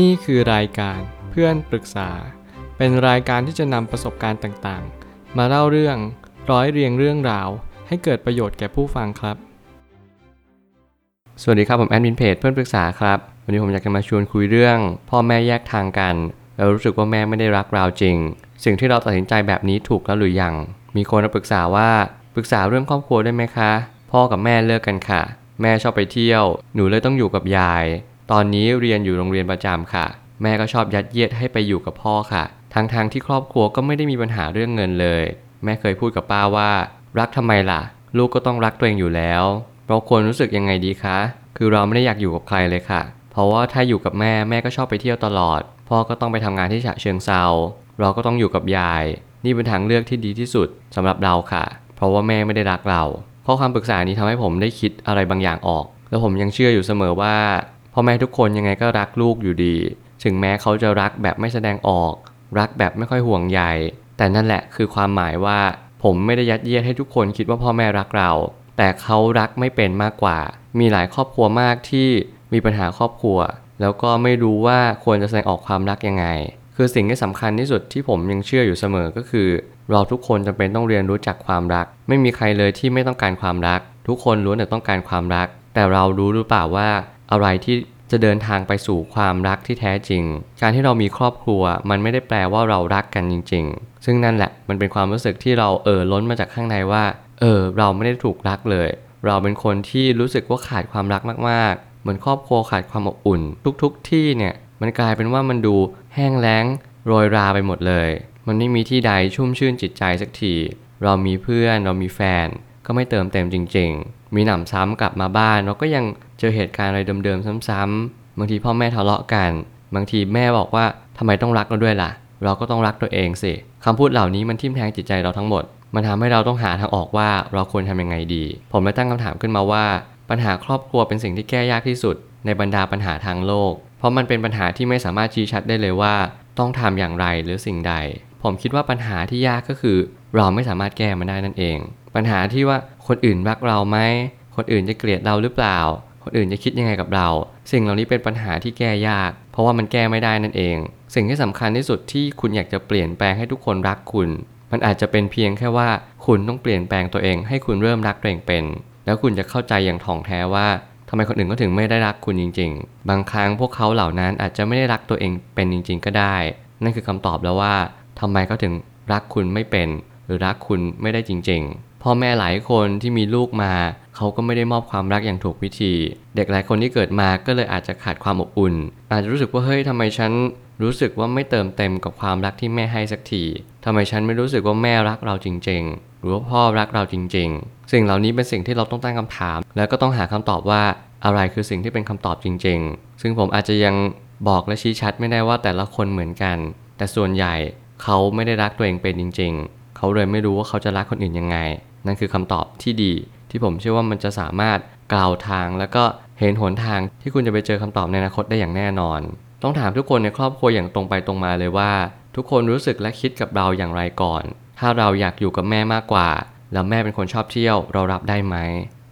[0.00, 2.10] นี่คือรายการเพื่อนปรึกษา
[2.76, 5.96] เป็นรายการที่จะนำประสบการณ์ต่างๆ มาเล่าเรื่อง
[6.50, 7.48] ร้อยเรียงเรื่องราว
[7.88, 9.36] ให้เกิดประโยชน์แก่ผู้ฟังครับ
[11.42, 14.78] สวัสดีครับผมแอดมินเพจเพื่อนปรึกษาครับ วันนี้ผมอยากจะมาชวนคุยเรื่อง
[15.10, 16.14] พ่อแม่แยกทางกัน
[16.56, 18.16] แล้วรู้สึกว่าแม่ไม่ได้รักเราจริง
[18.64, 20.54] สิ่งที่เราตัดสินใจแบบนี้ถูกแล้วหรือยัง
[20.96, 21.90] มีคนมาปรึกษาว่า
[22.34, 23.70] ปรึกษาเรื่องครอบครัวได้ไหมคะ
[24.12, 25.22] พ่อกับแม่เลิกกันค่ะ
[25.62, 27.84] แม่ชอบไปเที่ยว หนูเลยต้องอยู่กับยาย
[28.36, 30.06] ตอนนี้เรียนอยู่โรงเรียนประจำค่ะ
[30.42, 35.24] แม่ก็ชอบยัดเยียดให้ไปอยู่กับพ่อค่ะ ทั้งทางๆที่ครอบครัวก็ไม่ได้มีปัญหาเรื่องเงินเลย
[35.64, 36.70] แม่เคยพูดกับป้าว่า
[37.18, 37.80] รักทำไมล่ะ
[38.16, 39.42] ลูกก็ต้องรักตัวเองอยู่แล้ว
[39.88, 41.18] เราควรรู้สึกยังไงดีคะ
[41.56, 47.44] คือเราไม่ได้อยากอยู่กับใครเลยค่ะ เพราะว่าถ้าอยู่กับแม่แม่ก็ชอบไปเที่ยวตลอด พ่อก็ต้องไปทำงานที่ฉะเชิงเซา
[48.00, 49.04] เราก็ต้องอยู่กับยาย
[49.44, 51.64] นี่เป็นทางเลือกที่ดีที่สุดสำหรับเราค่ะ
[51.96, 53.02] เพราะว่าแม่ไม่ได้รักเรา
[53.46, 57.34] ข้อความปรึกษานี้ทำให้ผมได้คิดอะไรบางอย่างออก แล้วผมยังเชื่ออยู่เสมอว่า
[57.92, 59.76] พ่อแม่ทุกคนยังไงก็รักลูกอยู่ดี
[60.24, 62.14] ถึงแม้เขาจะรักแบบไม่แสดงออก
[62.58, 63.60] รักแบบไม่ค่อยห่วงใย
[64.16, 65.58] แต่นั่นแหละคือความหมายว่า
[66.02, 68.30] ผมไม่ได้ยัดเยียดให้ทุกคนคิดว่าพ่อแม่รักเรา
[68.76, 70.38] แต่เขารักไม่เป็นมากกว่า
[70.78, 72.08] มีหลายครอบครัวมากที่
[72.52, 73.38] มีปัญหาครอบครัว
[73.80, 76.26] แล้วก็ไม่รู้ว่าควรจะแสดงออกความรักยังไง
[76.76, 79.48] คือสิ่งที่สำคัญที่สุดที่ผมยังเชื่ออยู่เสมอก็คือ
[79.90, 86.88] เราทุกคนจำเป็นต้องเรียนรู้จักความรัก ไม่มีใครเลยที่ไม่ต้องการความรัก ทุกคนล้วนแต่ต้องการความรัก แต่เรารู้หรือเปล่าว่า
[87.30, 87.76] อะไรที่
[88.12, 90.24] จะเดินทางไปสู่ความรักที่แท้จริง
[90.62, 97.04] การที่เรามีครอบครัว มันไม่ได้แปลว่าเรารักกันจริง ๆ ซึ่งนั่นแหละมันเป็นความรู้สึกที่เราเออล้นมาจากข้างในว่า
[97.40, 98.88] เออ เราไม่ได้ถูกรักเลย
[99.26, 103.42] เราเป็นคนที่รู้สึกว่าขาดความรักมากๆ เหมือนครอบครัวขาดความอบอุ่น
[103.82, 105.76] ทุกๆทที่เนี่ยมันกลายเป็นว่ามันดู
[106.14, 106.64] แห้งแล้ง
[107.06, 108.08] โรยราไปหมดเลย
[108.46, 110.54] มันไม่มีที่ใดชุ่มชื่นจิตใจสักที
[111.02, 112.48] เรามีเพื่อนเรามีแฟน
[112.86, 116.04] ก็ไม่เติมเต็มจริง ๆ มีหนำซ้ำกลับมาบ้าน เราก็ยัง
[116.38, 119.50] เจอเหตุการณ์อะไรเดิมๆซ้ำๆบางทีพ่อแม่ทะเลาะกัน
[119.94, 120.84] บางทีแม่บอกว่า
[121.18, 122.10] ทำไมต้องรักเราด้วยล่ะ
[122.44, 123.52] เราก็ต้องรักตัวเองสิ
[123.84, 129.84] คำพูดเหล่านี้มันทิ่มแทงจิตใจเราทั้งหมด มันทำให้เราต้องหาทางออกว่าเราควรทำยังไงดี ผมเลยตั้งคำถามขึ้นมาว่า
[130.30, 132.16] ปัญหาครอบครัวเป็นสิ่งที่แก้ยากที่สุด
[132.46, 136.14] ในบรรดาปัญหาทางโลก เพราะมันเป็นปัญหาที่ไม่สามารถชี้ชัดได้เลยว่า
[136.58, 137.94] ต้องทำอย่างไรหรือสิ่งใด
[138.42, 139.98] ผมคิดว่าปัญหาที่ยากก็คือ
[140.36, 141.78] เราไม่สามารถแก้มันได้นั่นเอง
[142.14, 143.98] ปัญหาที่ว่าคนอื่นรักเราไหม
[144.56, 145.78] คนอื่นจะเกลียดเราหรือเปล่า
[146.24, 147.28] คนอื่นจะคิดยังไงกับเรา
[147.70, 150.76] สิ่งเหล่านี้เป็นปัญหาที่แก้ยาก เพราะว่ามันแก้ไม่ได้นั่นเอง
[151.14, 154.28] สิ่งที่สำคัญที่สุดที่คุณอยากจะเปลี่ยนแปลงให้ทุกคนรักคุณ
[154.72, 155.88] มันอาจจะเป็นเพียงแค่ว่า
[156.26, 158.64] คุณต้องเปลี่ยนแปลงตัวเอง ให้คุณเริ่มรักตัวเองเป็น
[159.04, 160.68] แล้วคุณจะเข้าใจอย่างถ่องแท้ว่า
[161.08, 166.36] ทำไมคนอื่นก็ถึงไม่ได้รักคุณจริง ๆ บางครั้งพวกเขาเหล่านั้นอาจจะไม่ได้รักตัวเองเป็นจริง ๆ ก็ได้
[166.82, 167.74] นั่นคือคำตอบแล้วว่า
[168.20, 168.72] ทำไมเขาถึง
[169.12, 169.88] รักคุณไม่เป็น
[170.26, 173.72] หรือรักคุณไม่ได้จริง ๆ พ่อแม่หลายคนที่มีลูกมา
[174.16, 175.92] เขาก็ไม่ได้มอบความรักอย่างถูกวิธี
[176.36, 178.74] เด็กหลายคนที่เกิดมาก็เลยอาจจะขาดความอบอุ่น
[179.12, 180.32] อาจจะรู้สึกว่าเฮ้ยทำไมฉัน
[180.82, 183.44] รู้สึกว่าไม่เติมเต็มกับความรักที่แม่ให้สักที
[183.84, 190.82] ทำไมฉันไม่รู้สึกว่าแม่รักเราจริง ๆ หรือว่าพ่อรักเราจริง ๆ สิ่งเหล่านี้เป็นสิ่งที่เราต้องตั้งคำถาม แล้วก็ต้องหาคำตอบว่า
[191.24, 193.94] อะไรคือสิ่งที่เป็นคำตอบจริง ๆ ซึ่งผมอาจจะยัง
[194.48, 196.56] บอกและชี้ชัดไม่ได้ว่าแต่ละคนเหมือนกัน
[196.96, 197.54] แต่ส่วนใหญ่
[198.02, 201.56] เขาไม่ได้รักตัวเองเป็นจริง ๆ เขาเลยไม่รู้ว่าเขาจะรักคนอื่นยังไง
[202.06, 203.12] นั่นคือคำตอบที่ดี
[203.50, 204.78] ที่ผมเชื่อว่ามันจะสามารถ
[205.12, 206.04] กล่าวทาง แล้วก็
[206.38, 209.20] เห็นหนทางที่คุณจะไปเจอคำตอบในอนาคตได้อย่างแน่นอน
[209.62, 211.92] ต้องถามทุกคนในครอบครัวอย่างตรงไปตรงมาเลยว่า
[212.36, 214.44] ทุกคนรู้สึกและคิดกับเราอย่างไรก่อน
[214.78, 216.28] ถ้าเราอยากอยู่กับแม่มากกว่า
[216.72, 218.56] แล้วแม่เป็นคนชอบเที่ยวเรารับได้ไหม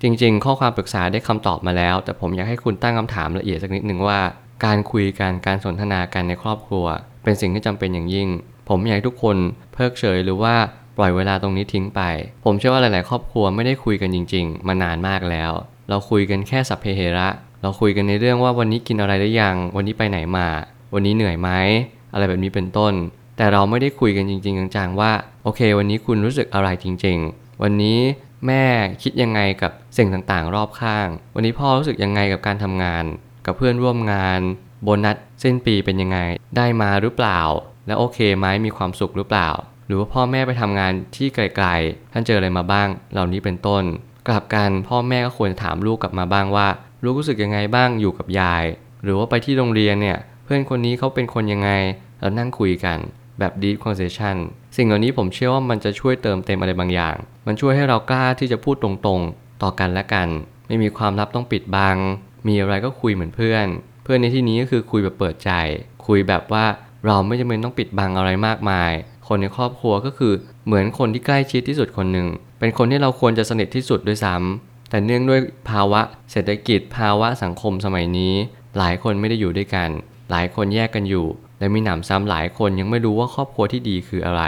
[0.03, 4.19] จริง ๆ ข้อความปรึกษาได้คำตอบมาแล้ว แต่ผมอยากให้คุณตั้งคำถามละเอียดสักนิดหนึ่งว่า
[4.65, 6.87] การคุยกันการสนทนากันในครอบครัว
[7.23, 8.29] เป็นสิ่งที่จำเป็นอย่างยิ่ง
[8.69, 9.37] ผมอยากให้ทุกคน
[9.73, 10.55] เพิกเฉยหรือว่า
[11.01, 12.01] ล่อยเวลาตรงนี้ทิ้งไป
[12.45, 15.53] ผมเชื่อว่าหลาย ๆ ครอบครัวไม่ได้คุยกันจริง ๆ มานานมากแล้ว
[15.89, 17.29] เราคุยกันแค่สัพเพเหระ
[17.63, 20.49] เราคุยกันในเรื่องว่าวันนี้กินอะไรได้ยัง วันนี้ไปไหนมา
[20.95, 21.51] วันนี้เหนื่อยไหม
[22.13, 22.93] อะไรแบบนี้เป็นต้น
[23.37, 25.13] แต่เราไม่ได้คุยกันจริง ๆ จัง ๆ ว่า
[25.45, 27.99] โอเค วันนี้คุณรู้สึกอะไรจริง ๆ วันนี้
[28.47, 28.65] แม่
[29.03, 33.05] คิดยังไงกับสิ่งต่าง ๆ รอบข้าง วันนี้พ่อรู้สึกยังไงกับการทำงาน
[33.47, 34.41] กับเพื่อนร่วมงาน
[34.83, 36.19] โบนัสสิ้นปีเป็นยังไง
[36.57, 37.41] ได้มาหรือเปล่า
[37.87, 39.49] แล้วโอเคไหมมีความสุขหรือเปล่า
[39.91, 43.85] หรือว่าพ่อแม่ไปทำงานที่ไกลๆ ท่านเจออะไรมาบ้าง เหล่านี้เป็นต้น
[44.29, 46.69] กลับกันพ่อแม่ก็ควรจะถามลูกกลับมาบ้างว่า
[47.03, 48.65] ลูกรู้สึกยังไงบ้างอยู่กับยาย
[49.03, 51.71] หรือว่าไปที่โรงเรียนเนี่ย เพื่อนคนนี้เขาเป็นคนยังไง
[52.21, 52.99] แล้วนั่งคุยกัน
[53.39, 54.37] แบบ deep conversation
[54.77, 57.17] สิ่งเหล่านี้ผมเชื่อว่ามันจะช่วยเติมเต็มอะไรบางอย่าง
[57.47, 60.29] มันช่วยให้เรากล้าที่จะพูดตรงๆ ต่อกันและกัน
[60.67, 61.97] ไม่มีความลับต้องปิดบัง
[62.47, 63.67] มีอะไรก็คุยเหมือนเพื่อน
[64.05, 65.51] เพื่อนในที่นี้ก็คือคุยแบบเปิดใจ
[66.07, 66.65] คุยแบบว่า
[67.07, 68.93] เราไม่จำเป็นต้องปิดบังอะไรมากมาย
[69.31, 70.33] คนในครอบครัวก็คือ
[70.67, 72.29] เหมือนคนที่ใกล้ชิดที่สุดคนหนึ่ง
[72.59, 75.41] เป็นคนที่เราควรจะสนิทที่สุดด้วยซ้ำแต่เนื่องด้วย
[75.71, 76.01] ภาวะ
[76.33, 78.35] เศรษฐกิจ ภาวะสังคมสมัยนี้
[78.79, 79.89] หลายคนไม่ได้อยู่ด้วยกัน
[80.31, 81.27] หลายคนแยกกันอยู่
[81.59, 84.43] และมีหนำซ้ำหลายคนยังไม่รู้ว่าครอบครัวที่ดีคืออะไร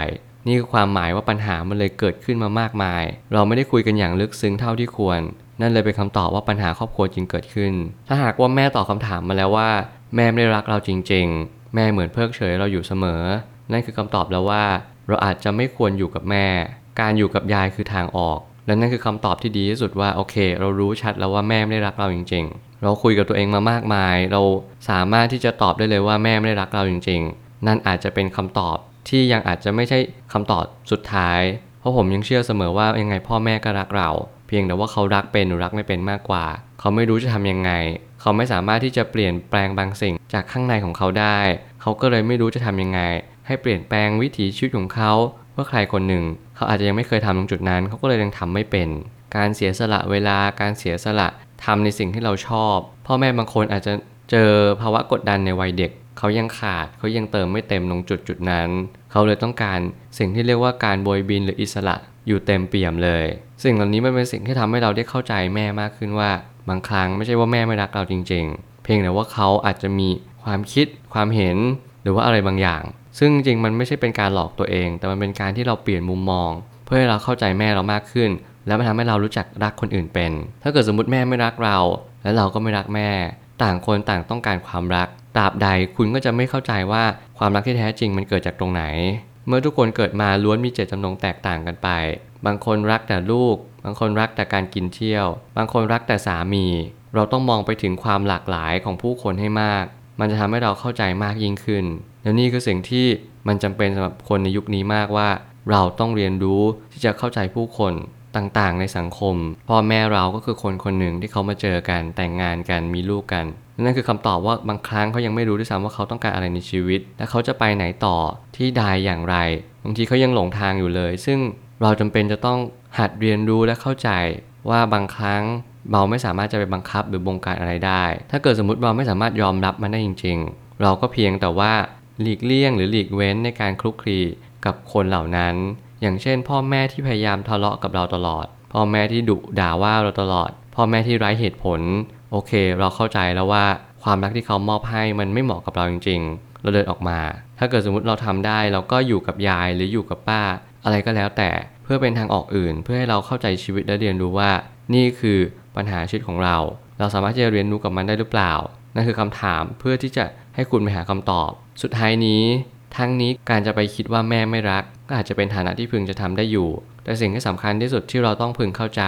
[0.45, 3.03] นี่คือความหมายว่าปัญหามันเลยเกิดขึ้นมามากมาย
[3.33, 5.19] เราไม่ได้คุยกันอย่างลึกซึ้งเท่าที่ควร
[5.61, 7.73] นั่นเลยเป็นคำตอบว่าปัญหาครอบครัวจริงเกิดขึ้น
[8.07, 9.69] ถ้าหากว่าแม่ตอบคาถามมาแล้วว่า
[10.15, 13.21] แม่ไม่ได้รักเราจริง ๆ แม่เหมือนเพิกเฉยเราอยู่เสมอ
[13.73, 14.63] นั่นคือคำตอบแล้วว่า
[15.07, 16.47] เราอาจจะไม่ควรอยู่กับแม่
[16.99, 24.41] การอยู่กับยายคือทางออก และนั่นคือคำตอบที่ดีที่สุดว่าโอเค เรารู้ชัดแล้วว่าแม่ไม่ได้รักเราจริง ๆ เราคุยกับตัวเองมามากมาย เรา
[24.89, 28.77] สามารถที่จะตอบได้เลยว่าแม่ไม่ได้รักเราจริง ๆ นั่นอาจจะเป็นคำตอบ
[29.09, 29.99] ที่ยังอาจจะไม่ใช่
[30.33, 31.41] คำตอบสุดท้าย
[31.79, 34.09] เพราะผมยังเชื่อเสมอว่ายังไงพ่อแม่ก็รักเรา
[34.47, 36.45] เพียงแต่ว่าเขารักเป็นหรือรักไม่เป็นมากกว่า
[36.79, 37.71] เขาไม่รู้จะทำยังไง
[38.21, 41.39] เขาไม่สามารถที่จะเปลี่ยนแปลงบางสิ่งจากข้างในของเขาได้
[41.81, 42.99] เขาก็เลยไม่รู้จะทำยังไง
[43.47, 45.11] ให้เปลี่ยนแปลงวิถีชีวิตของเขา
[45.53, 46.23] เพื่อใครคนหนึ่ง
[46.55, 48.89] เขาอาจจะยังไม่เคยทำตรงจุดนั้น เขาก็เลยยังทำไม่เป็น
[49.35, 51.27] การเสียสละเวลาการเสียสละ
[51.65, 52.75] ทำในสิ่งที่เราชอบ
[53.07, 53.93] พ่อแม่บางคนอาจจะ
[54.31, 54.51] เจอ
[54.81, 58.69] ภาวะกดดันในวัยเด็ก เขายังขาดเขายังเติมไม่เต็มตรงจุดจุดนั้น
[59.11, 59.79] เขาเลยต้องการ
[60.17, 61.95] สิ่งที่เรียกว่าการโบยบินหรืออิสระ
[62.27, 63.25] อยู่เต็มเปี่ยมเลย
[63.63, 66.31] สิ่งเหล่านี้มันเป็นสิ่งที่ทำให้เราได้เข้าใจแม่มากขึ้นว่า
[66.69, 70.09] บางครั้งไม่ใช่ว่าแม่ไม่รักเราจริง ๆ เพียงแต่ว่าเขาอาจจะมี
[70.43, 71.57] ความคิดความเห็น
[72.01, 72.83] หรือว่าอะไรบางอย่าง
[73.19, 76.49] ซึ่งจริงมันไม่ใช่เป็นการหลอกตัวเอง แต่มันเป็นการที่เราเปลี่ยนมุมมอง
[76.85, 78.29] เพื่อให้เราเข้าใจแม่เรามากขึ้น
[78.67, 80.31] แล้วมันทำให้เรารู้จักรักคนอื่นเป็น
[80.63, 81.77] ถ้าเกิดสมมติแม่ไม่รักเรา
[82.23, 83.09] และเราก็ไม่รักแม่
[83.63, 87.03] ต่างคนต่างต้องการความรักตราบใดคุณก็จะไม่เข้าใจว่า
[87.37, 88.83] ความรักที่แท้จริงมันเกิดจากตรงไหน
[89.47, 91.89] เมื่อทุกคนเกิดมาล้วนมีเจตจำนงแตกต่างกันไป
[92.45, 95.27] บางคนรักแต่ลูก บางคนรักแต่การกินเที่ยว
[95.57, 96.65] บางคนรักแต่สามี
[97.15, 99.85] เราต้องมองไปถึงความหลากหลายของผู้คนให้มาก
[100.19, 101.85] มันจะทำให้เราเข้าใจมากยิ่งขึ้น
[102.23, 103.05] แล้วนี่คือสิ่งที่
[103.47, 105.29] มันจำเป็นสำหรับคนในยุคนี้มากว่า
[105.71, 106.61] เราต้องเรียนรู้
[106.91, 107.93] ที่จะเข้าใจผู้คน
[108.35, 109.35] ต่างๆ ในสังคม
[109.69, 113.45] พ่อแม่เราก็คือคนคนหนึ่งที่เขามาเจอกันแต่งงานกันมีลูกกัน
[113.83, 118.17] นั่นคือคำตอบว่าบางครั้งเขายังไม่รู้ด้วยซ้ำว่าเขาต้องการอะไรในชีวิต และเขาจะไปไหนต่อ
[118.57, 119.35] ที่ใดอย่างไร
[119.83, 121.39] บางทีเขายังหลงทางอยู่เลย ซึ่ง
[121.81, 122.59] เราจำเป็นจะต้อง
[122.99, 124.09] หัดเรียนรู้และเข้าใจ
[124.69, 125.41] ว่าบางครั้ง
[125.91, 131.73] เราไม่สามารถจะไปบังคับหรือบงการอะไรได้ ถ้าเกิดสมมติเราไม่สามารถยอมรับมันได้จริง ๆ เราก็เพียงแต่ว่า
[132.21, 134.19] หลีกเลี่ยงหรือหลีกเว้นในการคลุกคลี
[134.65, 135.55] กับคนเหล่านั้น
[136.01, 141.81] อย่างเช่น พ่อแม่ที่พยายามทะเลาะกับเราตลอด พ่อแม่ที่ดุด่าว่าเราตลอด พ่อแม่ที่ไร้เหตุผล
[142.31, 143.65] โอเค เราเข้าใจแล้วว่า
[144.03, 147.19] ความรักที่เขามอบให้มันไม่เหมาะกับเราจริง ๆ เราเดินออกมา
[147.59, 150.41] ถ้าเกิดสมมติเราทำได้เราก็อยู่กับยายหรืออยู่กับป้า
[150.83, 151.49] อะไรก็แล้วแต่
[151.83, 154.51] เพื่อเป็นทางออกอื่น เพื่อให้เราเข้าใจชีวิตและเรียนรู้ว่า
[154.93, 155.39] นี่คือ
[155.75, 156.57] ปัญหาชีวิตของเรา
[156.99, 158.53] เราสามารถที่จะเรียนรู้กับมันได้หรือเปล่า
[158.95, 160.25] นั่นคือคำถามเพื่อที่จะ
[160.55, 161.49] ให้คุณไปหาคำตอบ
[161.81, 162.43] สุดท้ายนี้
[162.97, 166.69] ทั้งนี้การจะไปคิดว่าแม่ไม่รัก ก็อาจจะเป็นฐานะที่พึงจะทำได้อยู่
[167.03, 169.03] แต่สิ่งที่สำคัญที่สุดที่เราต้องพึงเข้าใจ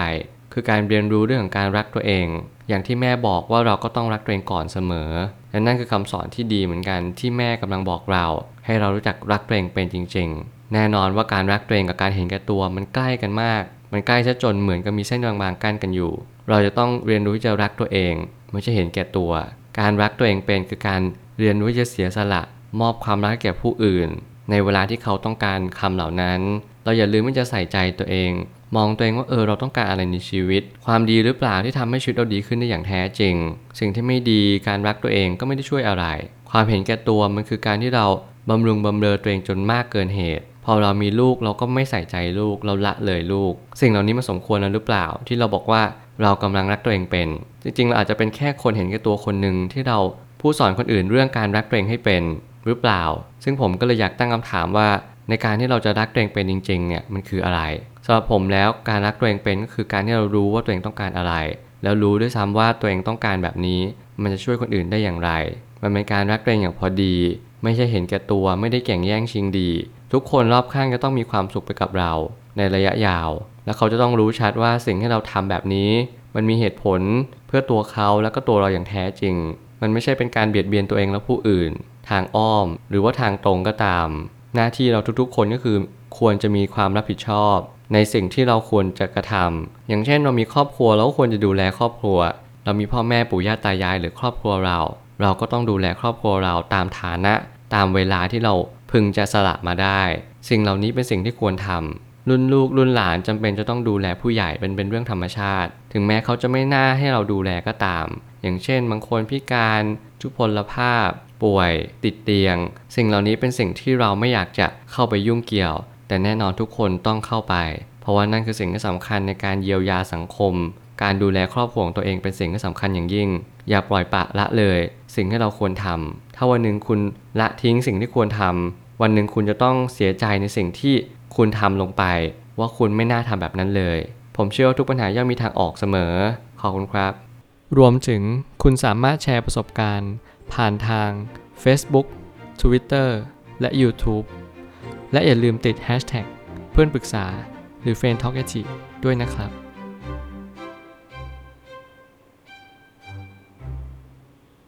[0.53, 2.27] คือการเรียนรู้เรื่องของการรักตัวเอง
[2.69, 5.11] อย่างที่แม่บอกว่าเราก็ต้องรักตัวเองก่อนเสมอ
[5.51, 8.25] และนั่นคือคำสอนที่ดีเหมือนกันที่แม่กำลังบอกเรา
[8.65, 16.13] ให้เรารู้จักรักตัวเองเป็นจริง ๆ แน่นอนว่าการรักตัวเองกับการเห็นแก่ตัวมันใกล้กันมาก มันใกล้ซะจนเหมือนกับมีเส้นบางๆกั้นกันอยู่
[16.49, 18.13] เราจะต้องเรียนรู้ที่จะรักตัวเอง
[18.51, 19.31] ไม่ใช่เห็นแก่ตัว
[19.80, 21.01] การรักตัวเองเป็นคือการ
[21.39, 22.42] เรียนรู้จะเสียสละ
[22.80, 24.10] มอบความรักแก่ผู้อื่น
[24.50, 26.39] ในเวลาที่เขาต้องการคำเหล่านั้น
[26.83, 28.31] เราอย่าลืมที่จะใส่ใจตัวเอง
[28.75, 33.36] มองตัวเองว่าเออเราต้องการอะไรในชีวิต ความดีหรือเปล่าที่ทำให้ชีวิตเราดีขึ้นได้อย่างแท้จริง
[33.80, 36.06] สิ่งที่ไม่ดีการรักตัวเองก็ไม่ได้ช่วยอะไร
[36.51, 38.06] ความเห็นแก่ตัวมันคือการที่เรา
[38.50, 45.82] บำรุงบำเรอตัวเองจนมากเกินเหตุ พอเรามีลูกเราก็ไม่ใส่ใจลูกเราละเลยลูก สิ่งเหล่านี้มันสมควรแล้วหรือเปล่าที่เราบอกว่า
[46.22, 47.27] เรากำลังรักตัวเองเป็น
[47.63, 50.00] จริงๆ เราอาจจะเป็นแค่คนเห็นแก่ตัวคนหนึ่งที่เรา
[50.41, 52.24] ผู้สอนคนอื่นเรื่องการรักตัวเองให้เป็น
[52.65, 53.03] หรือเปล่า
[53.43, 54.88] ซึ่งผมก็เลยอยากตั้งคำถามว่า
[55.29, 57.62] ในการที่เราจะรักตัวเองเป็นจริงๆเนี่ยมันคืออะไร
[58.05, 61.34] สำหรับผมแล้วการรักตัวเองเป็นก็คือการที่เรารู้ว่าตัวเองต้องการอะไร
[61.84, 63.81] แล้วรู้ด้วยซ้ำว่าตัวเองต้องการแบบนี้
[64.22, 65.31] มันจะช่วยคนอื่นได้อย่างไร
[65.81, 67.15] มันเป็นการรักตัวเองอย่างพอดี
[67.63, 69.69] ไม่ใช่เห็นแก่ตัวไม่ได้แข่งแย่งชิงดี
[70.13, 72.13] ทุกคนรอบข้างจะต้องมีความสุขไปกับเรา
[72.57, 73.29] ในระยะยาว
[73.65, 75.91] และเขาจะต้องรู้ชัดว่าสิ่งที่เราทำแบบนี้
[76.35, 77.01] มันมีเหตุผล
[77.47, 79.35] เพื่อตัวเขาแล้วก็ตัวเราอย่างแท้จริง
[79.81, 81.71] มันไม่ใช่เป็นการเบียดเบียนตัวเองและผู้อื่น
[82.09, 84.07] ทางอ้อม หรือว่าทางตรงก็ตาม
[84.55, 85.77] หน้าที่เราทุกๆ คนก็คือ
[86.19, 87.57] ควรจะมีความรับผิดชอบ
[87.93, 92.19] ในสิ่งที่เราควรจะกระทำอย่างเช่นเรามีครอบครัวเราก็ควรจะดูแลครอบครัว
[92.63, 94.79] เรามีพ่อแม่ปู่ย่าตายายหรือครอบครัวเรา
[95.21, 97.33] เราก็ต้องดูแลครอบครัวเราตามฐานะ
[97.74, 98.53] ตามเวลาที่เรา
[98.91, 100.01] พึงจะสละมาได้
[100.50, 108.05] สิ่งเหล่านี้เป็นสิ่งที่ควรทำ รุ่นลูกรุ่นหลานจำเป็นจะต้องดูแลผู้ใหญ่เป็นเป็นเรื่องธรรมชาติ ถึงแม้เขาจะไม่น่าให้เราดูแลก็ตาม
[108.41, 109.82] อย่างเช่น บางคนพิการ
[110.22, 111.08] ทุพพลภาพ
[111.44, 111.72] ป่วย
[112.03, 112.55] ติดเตียง
[112.96, 115.75] สิ่งเหล่านี้เป็นสิ่งที่เราไม่อยากจะเข้าไปยุ่งเกี่ยว
[116.08, 117.55] แต่แน่นอนทุกคนต้องเข้าไป
[118.01, 120.53] เพราะว่านั่นคือสิ่งที่สำคัญในการเยียวยาสังคม
[121.03, 123.29] การดูแลครอบครัวของตัวเองเป็นสิ่งที่สำคัญอย่างยิ่ง
[123.70, 124.79] อย่าปล่อยปะละเลย
[125.15, 127.00] สิ่งที่เราควรทำถ้าวันหนึ่งคุณ
[127.39, 130.96] ละทิ้งสิ่งที่ควรทำวันหนึ่งคุณจะต้องเสียใจในสิ่งที่
[131.36, 132.03] คุณทำลงไป
[132.60, 134.00] ว่าคุณไม่น่าทำแบบนั้นเลย
[134.38, 136.13] ผมเชื่อว่าทุกปัญหาย่อมมีทางออกเสมอ
[136.62, 137.13] ขอบคุณครับ
[137.77, 138.22] รวมถึง
[138.63, 140.12] คุณสามารถแชร์ประสบการณ์
[140.53, 141.10] ผ่านทาง
[141.63, 142.08] Facebook
[142.62, 143.10] Twitter
[143.62, 144.25] และ YouTube
[145.12, 146.25] และอย่าลืมติด Hashtag
[146.72, 147.25] เพื่อนปรึกษา
[147.82, 148.44] หรือ f r ร e n d t a l k a
[149.03, 149.64] ด้วยนะครับ